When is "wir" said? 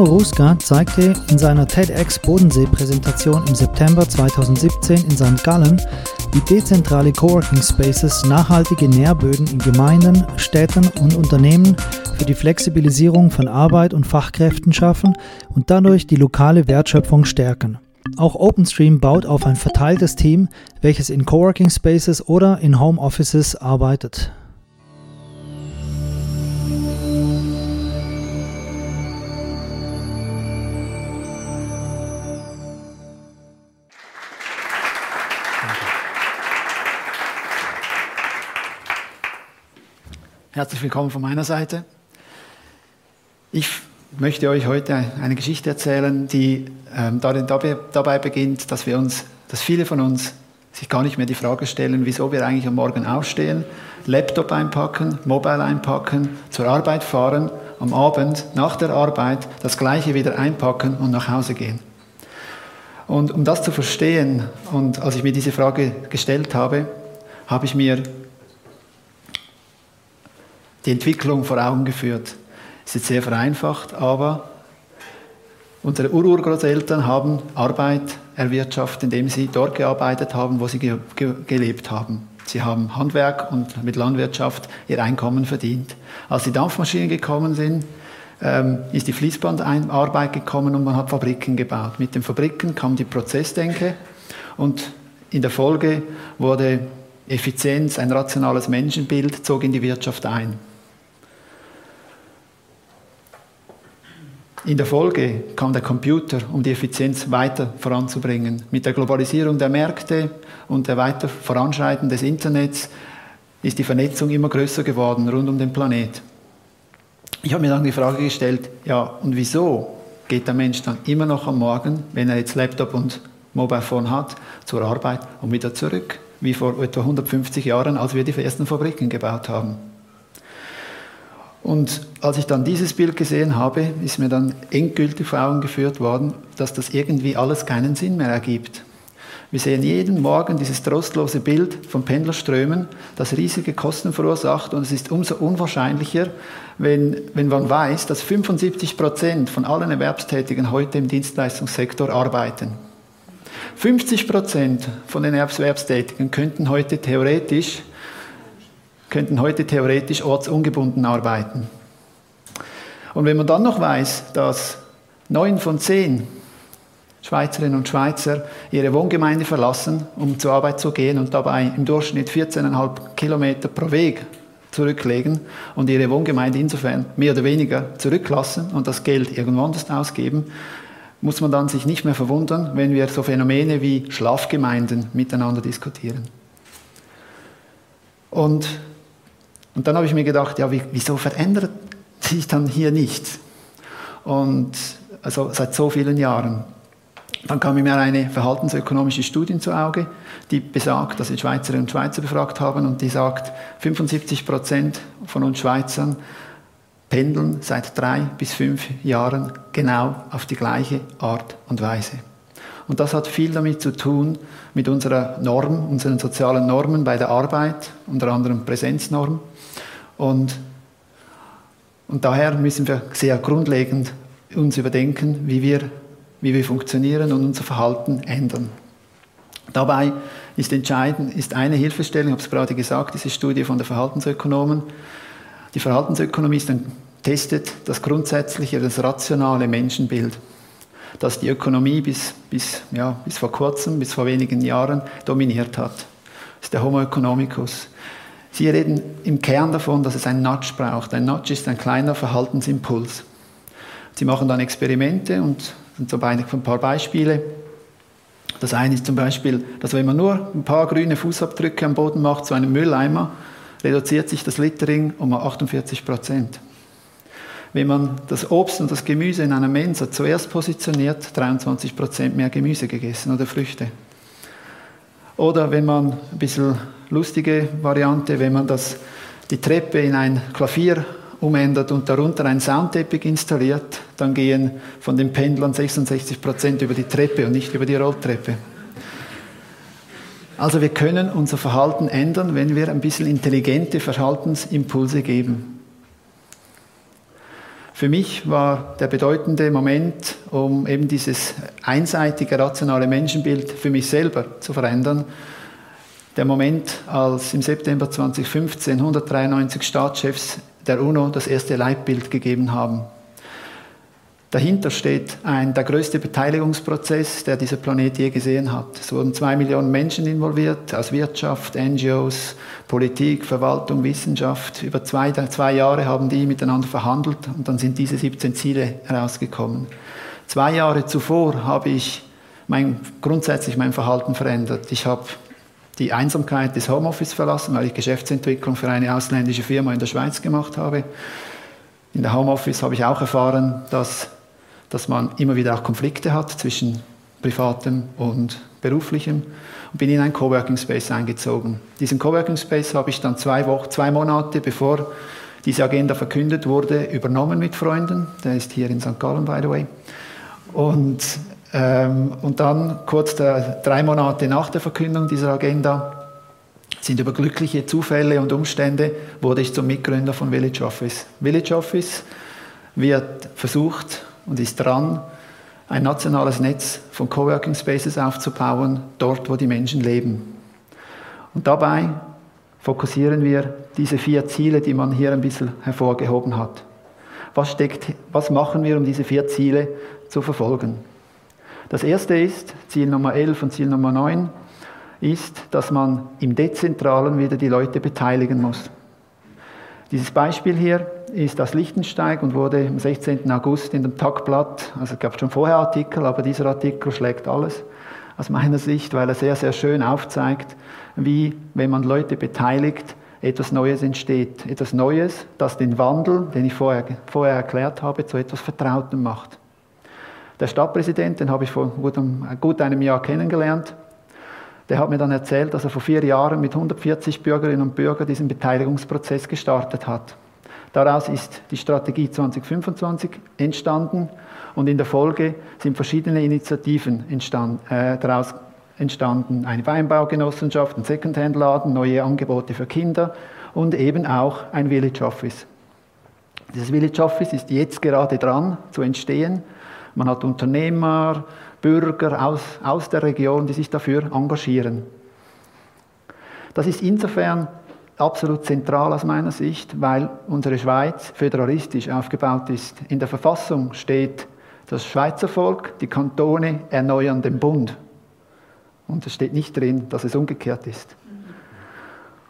48.84-48.98, 52.32-52.44, 128.14-128.24, 139.52-139.58, 182.94-183.08, 201.30-201.38, 222.86-223.00, 225.62-225.90, 226.52-226.62, 290.82-290.90, 292.76-292.90, 383.44-383.74, 388.82-388.96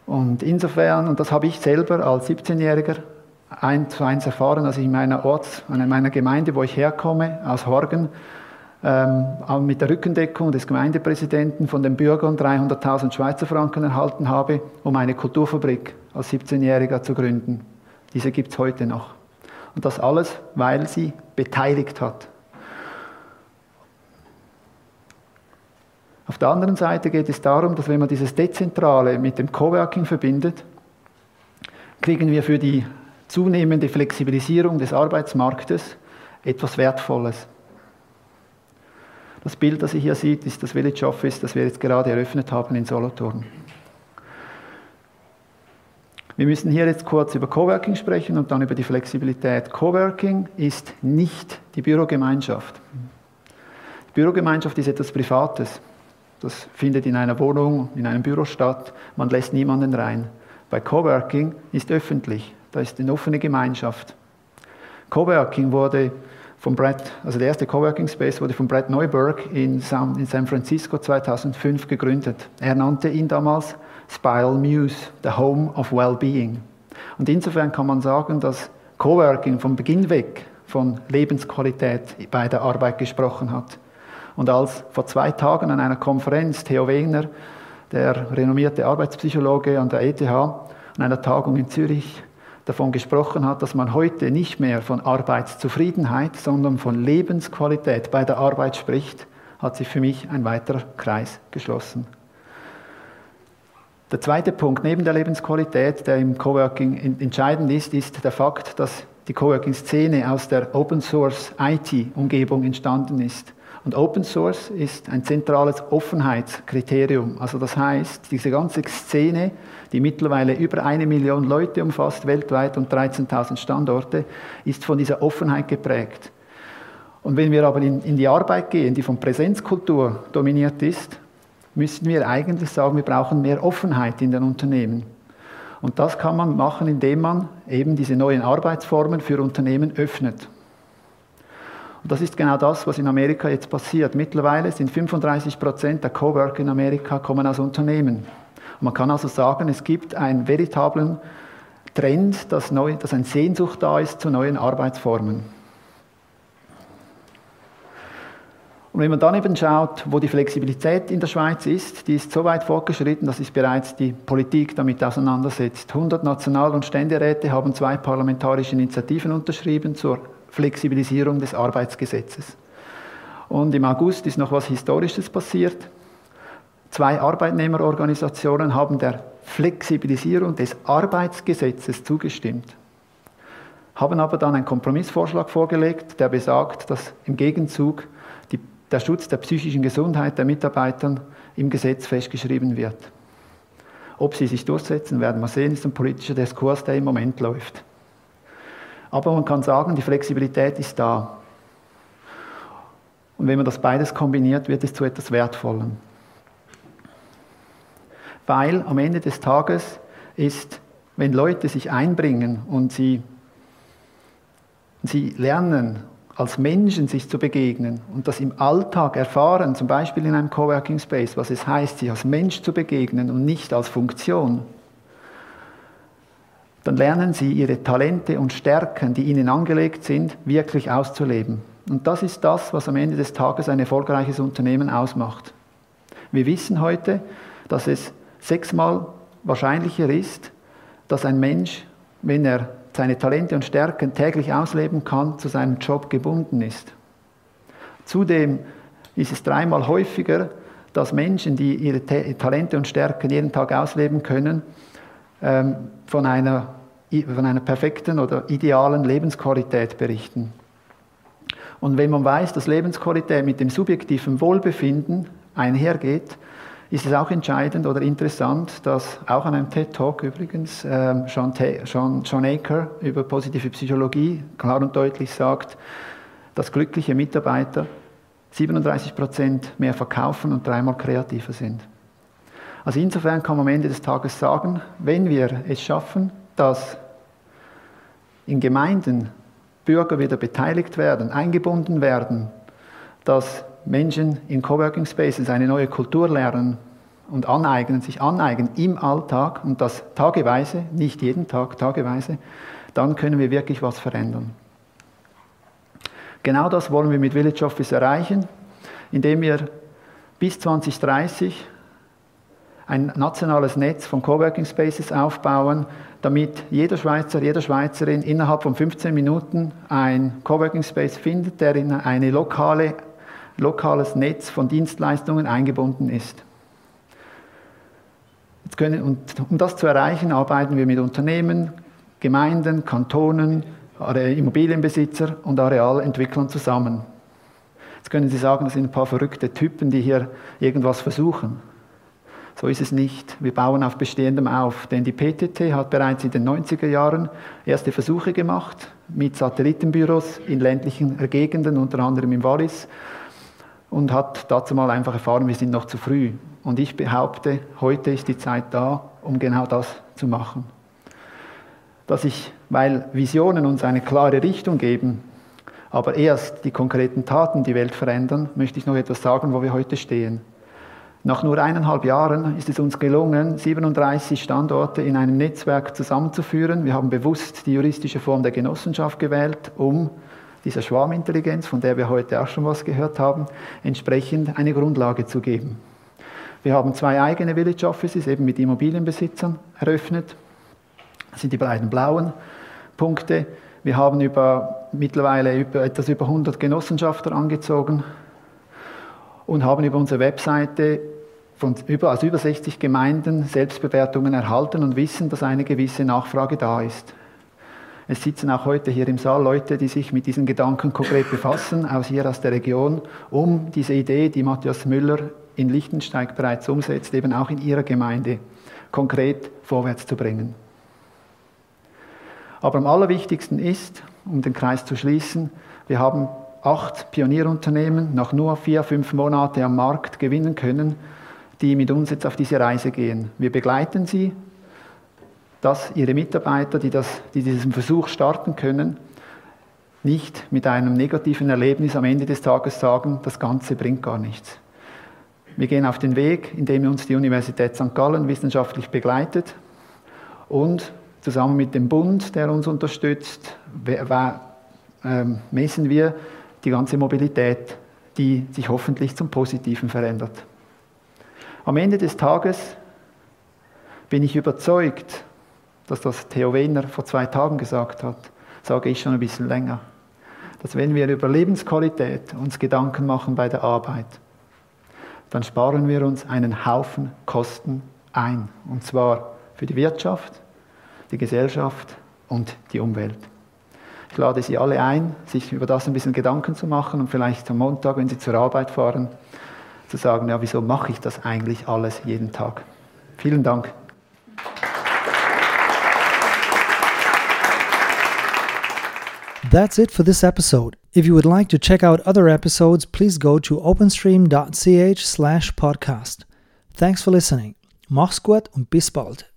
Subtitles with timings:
[0.05, 2.97] Und insofern, und das habe ich selber als 17-Jähriger
[3.49, 7.39] eins zu eins erfahren, als ich in meiner Orts, in meiner Gemeinde, wo ich herkomme,
[7.45, 8.09] aus Horgen,
[8.83, 14.95] ähm, mit der Rückendeckung des Gemeindepräsidenten von den Bürgern 300.000 Schweizer Franken erhalten habe, um
[14.95, 17.61] eine Kulturfabrik als 17-Jähriger zu gründen.
[18.13, 19.13] Diese gibt es heute noch.
[19.75, 22.27] Und das alles, weil sie beteiligt hat.
[26.27, 30.05] Auf der anderen Seite geht es darum, dass wenn man dieses Dezentrale mit dem Coworking
[30.05, 30.63] verbindet,
[32.01, 32.85] kriegen wir für die
[33.27, 35.97] zunehmende Flexibilisierung des Arbeitsmarktes
[36.43, 37.47] etwas Wertvolles.
[39.43, 42.51] Das Bild, das ihr hier seht, ist das Village Office, das wir jetzt gerade eröffnet
[42.51, 43.45] haben in Solothurn.
[46.37, 49.71] Wir müssen hier jetzt kurz über Coworking sprechen und dann über die Flexibilität.
[49.71, 52.79] Coworking ist nicht die Bürogemeinschaft.
[54.09, 55.81] Die Bürogemeinschaft ist etwas Privates.
[56.39, 58.93] Das findet in einer Wohnung, in einem Büro statt.
[59.15, 60.27] Man lässt niemanden rein.
[60.69, 62.55] Bei Coworking ist öffentlich.
[62.71, 64.15] Da ist eine offene Gemeinschaft.
[65.09, 66.11] Coworking wurde
[66.61, 70.45] von Brad, also der erste Coworking Space wurde von Brad Neuberg in San, in San
[70.45, 72.49] Francisco 2005 gegründet.
[72.59, 73.75] Er nannte ihn damals
[74.07, 76.61] Spiral Muse, the Home of Wellbeing.
[77.17, 82.99] Und insofern kann man sagen, dass Coworking vom Beginn weg von Lebensqualität bei der Arbeit
[82.99, 83.79] gesprochen hat.
[84.35, 87.23] Und als vor zwei Tagen an einer Konferenz Theo Wegner,
[87.91, 90.59] der renommierte Arbeitspsychologe an der ETH, an
[90.99, 92.21] einer Tagung in Zürich
[92.65, 98.37] davon gesprochen hat, dass man heute nicht mehr von Arbeitszufriedenheit, sondern von Lebensqualität bei der
[98.37, 99.27] Arbeit spricht,
[99.59, 102.07] hat sich für mich ein weiterer Kreis geschlossen.
[104.11, 109.05] Der zweite Punkt neben der Lebensqualität, der im Coworking entscheidend ist, ist der Fakt, dass
[109.27, 113.53] die Coworking-Szene aus der Open Source IT-Umgebung entstanden ist.
[113.83, 117.37] Und Open Source ist ein zentrales Offenheitskriterium.
[117.39, 119.51] Also das heißt, diese ganze Szene,
[119.91, 124.25] die mittlerweile über eine Million Leute umfasst, weltweit und 13.000 Standorte,
[124.65, 126.31] ist von dieser Offenheit geprägt.
[127.23, 131.19] Und wenn wir aber in, in die Arbeit gehen, die von Präsenzkultur dominiert ist,
[131.73, 135.03] müssten wir eigentlich sagen, wir brauchen mehr Offenheit in den Unternehmen.
[135.81, 140.47] Und das kann man machen, indem man eben diese neuen Arbeitsformen für Unternehmen öffnet.
[142.03, 144.15] Und das ist genau das, was in Amerika jetzt passiert.
[144.15, 148.17] Mittlerweile sind 35 Prozent der Coworker in Amerika kommen aus Unternehmen.
[148.17, 151.19] Und man kann also sagen, es gibt einen veritablen
[151.93, 155.43] Trend, dass, neu, dass eine Sehnsucht da ist zu neuen Arbeitsformen.
[158.93, 162.31] Und wenn man dann eben schaut, wo die Flexibilität in der Schweiz ist, die ist
[162.31, 165.93] so weit fortgeschritten, dass sich bereits die Politik damit auseinandersetzt.
[165.95, 170.19] 100 National- und Ständeräte haben zwei parlamentarische Initiativen unterschrieben zur
[170.51, 172.57] Flexibilisierung des Arbeitsgesetzes.
[173.49, 175.89] Und im August ist noch was Historisches passiert.
[176.89, 182.75] Zwei Arbeitnehmerorganisationen haben der Flexibilisierung des Arbeitsgesetzes zugestimmt,
[183.95, 188.07] haben aber dann einen Kompromissvorschlag vorgelegt, der besagt, dass im Gegenzug
[188.51, 188.59] die,
[188.91, 191.15] der Schutz der psychischen Gesundheit der Mitarbeiter
[191.55, 192.97] im Gesetz festgeschrieben wird.
[194.17, 197.83] Ob sie sich durchsetzen, werden wir sehen, ist ein politischer Diskurs, der im Moment läuft.
[199.11, 201.37] Aber man kann sagen, die Flexibilität ist da.
[203.37, 205.97] Und wenn man das beides kombiniert, wird es zu etwas Wertvollem.
[208.47, 209.99] Weil am Ende des Tages
[210.35, 210.79] ist,
[211.17, 213.21] wenn Leute sich einbringen und sie,
[215.03, 216.03] sie lernen,
[216.35, 220.99] als Menschen sich zu begegnen und das im Alltag erfahren, zum Beispiel in einem Coworking
[220.99, 224.63] Space, was es heißt, sich als Mensch zu begegnen und nicht als Funktion,
[226.83, 231.61] dann lernen sie ihre Talente und Stärken, die ihnen angelegt sind, wirklich auszuleben.
[231.89, 235.53] Und das ist das, was am Ende des Tages ein erfolgreiches Unternehmen ausmacht.
[236.31, 237.21] Wir wissen heute,
[237.67, 239.07] dass es sechsmal
[239.43, 240.51] wahrscheinlicher ist,
[241.07, 241.85] dass ein Mensch,
[242.21, 246.93] wenn er seine Talente und Stärken täglich ausleben kann, zu seinem Job gebunden ist.
[248.05, 248.59] Zudem
[249.15, 250.49] ist es dreimal häufiger,
[250.93, 254.61] dass Menschen, die ihre Talente und Stärken jeden Tag ausleben können,
[255.41, 256.75] von einer,
[257.09, 260.53] von einer perfekten oder idealen Lebensqualität berichten.
[261.79, 266.37] Und wenn man weiß, dass Lebensqualität mit dem subjektiven Wohlbefinden einhergeht,
[266.91, 271.53] ist es auch entscheidend oder interessant, dass auch an einem TED-Talk übrigens ähm, John,
[271.85, 275.77] John, John Aker über positive Psychologie klar und deutlich sagt,
[276.53, 277.87] dass glückliche Mitarbeiter
[278.51, 281.81] 37 Prozent mehr verkaufen und dreimal kreativer sind.
[282.83, 286.97] Also insofern kann man am Ende des Tages sagen, wenn wir es schaffen, dass
[288.47, 289.29] in Gemeinden
[289.85, 292.49] Bürger wieder beteiligt werden, eingebunden werden,
[293.23, 296.77] dass Menschen in Coworking Spaces eine neue Kultur lernen
[297.29, 302.37] und aneignen, sich aneignen im Alltag und das tageweise, nicht jeden Tag, tageweise,
[302.93, 304.51] dann können wir wirklich was verändern.
[306.43, 308.47] Genau das wollen wir mit Village Office erreichen,
[309.11, 309.69] indem wir
[310.39, 311.67] bis 2030
[312.91, 315.85] ein nationales Netz von Coworking Spaces aufbauen,
[316.21, 321.93] damit jeder Schweizer, jede Schweizerin innerhalb von 15 Minuten ein Coworking Space findet, der in
[321.93, 322.95] ein lokale,
[323.55, 326.43] lokales Netz von Dienstleistungen eingebunden ist.
[328.75, 331.71] Können, und um das zu erreichen, arbeiten wir mit Unternehmen,
[332.19, 333.63] Gemeinden, Kantonen,
[333.99, 337.05] Immobilienbesitzer und Arealentwicklern zusammen.
[337.99, 341.70] Jetzt können Sie sagen, das sind ein paar verrückte Typen, die hier irgendwas versuchen.
[342.55, 343.37] So ist es nicht.
[343.39, 344.87] Wir bauen auf Bestehendem auf.
[344.87, 347.29] Denn die PTT hat bereits in den 90er Jahren
[347.65, 352.87] erste Versuche gemacht mit Satellitenbüros in ländlichen Gegenden, unter anderem im Wallis,
[353.89, 356.31] und hat dazu mal einfach erfahren, wir sind noch zu früh.
[356.63, 360.65] Und ich behaupte, heute ist die Zeit da, um genau das zu machen.
[362.07, 365.23] Dass ich, weil Visionen uns eine klare Richtung geben,
[365.89, 369.73] aber erst die konkreten Taten die Welt verändern, möchte ich noch etwas sagen, wo wir
[369.73, 370.41] heute stehen.
[371.23, 376.83] Nach nur eineinhalb Jahren ist es uns gelungen, 37 Standorte in einem Netzwerk zusammenzuführen.
[376.83, 380.09] Wir haben bewusst die juristische Form der Genossenschaft gewählt, um
[380.65, 383.45] dieser Schwarmintelligenz, von der wir heute auch schon was gehört haben,
[383.83, 385.77] entsprechend eine Grundlage zu geben.
[386.63, 390.35] Wir haben zwei eigene Village Offices, eben mit Immobilienbesitzern, eröffnet.
[391.29, 392.33] Das sind die beiden blauen
[392.97, 393.45] Punkte.
[393.83, 398.03] Wir haben über, mittlerweile über, etwas über 100 Genossenschafter angezogen
[399.51, 401.01] und haben über unsere Webseite
[401.57, 406.81] von über, aus über 60 Gemeinden Selbstbewertungen erhalten und wissen, dass eine gewisse Nachfrage da
[406.81, 407.13] ist.
[408.07, 411.85] Es sitzen auch heute hier im Saal Leute, die sich mit diesen Gedanken konkret befassen,
[411.85, 415.19] aus hier aus der Region, um diese Idee, die Matthias Müller
[415.57, 418.39] in Lichtensteig bereits umsetzt, eben auch in ihrer Gemeinde
[418.89, 420.55] konkret vorwärts zu bringen.
[422.61, 425.49] Aber am allerwichtigsten ist, um den Kreis zu schließen,
[425.89, 426.29] wir haben
[426.61, 430.95] acht Pionierunternehmen nach nur vier, fünf Monaten am Markt gewinnen können,
[431.61, 433.31] die mit uns jetzt auf diese Reise gehen.
[433.37, 434.33] Wir begleiten sie,
[435.61, 438.97] dass ihre Mitarbeiter, die, das, die diesen Versuch starten können,
[440.03, 444.57] nicht mit einem negativen Erlebnis am Ende des Tages sagen, das Ganze bringt gar nichts.
[445.57, 447.93] Wir gehen auf den Weg, indem uns die Universität St.
[447.93, 449.53] Gallen wissenschaftlich begleitet
[450.49, 453.55] und zusammen mit dem Bund, der uns unterstützt,
[455.03, 456.15] ähm, messen wir
[456.63, 457.77] die ganze Mobilität,
[458.17, 460.43] die sich hoffentlich zum Positiven verändert.
[461.65, 462.75] Am Ende des Tages
[464.09, 465.23] bin ich überzeugt,
[465.87, 468.31] dass das Theo Wehner vor zwei Tagen gesagt hat,
[468.63, 469.79] sage ich schon ein bisschen länger,
[470.61, 474.05] dass wenn wir über Lebensqualität uns Gedanken machen bei der Arbeit,
[475.29, 477.81] dann sparen wir uns einen Haufen Kosten
[478.13, 478.49] ein.
[478.69, 480.41] Und zwar für die Wirtschaft,
[481.11, 481.95] die Gesellschaft
[482.27, 483.17] und die Umwelt.
[484.11, 487.49] Ich lade Sie alle ein, sich über das ein bisschen Gedanken zu machen und vielleicht
[487.49, 489.07] am Montag, wenn Sie zur Arbeit fahren,
[489.87, 492.63] zu sagen, ja, wieso mache ich das eigentlich alles jeden Tag?
[493.17, 493.73] Vielen Dank.
[499.49, 500.77] That's it for this episode.
[500.93, 506.25] If you would like to check out other episodes, please go to openstream.ch slash podcast.
[506.73, 507.55] Thanks for listening.
[507.87, 509.30] Mach's gut und bis bald.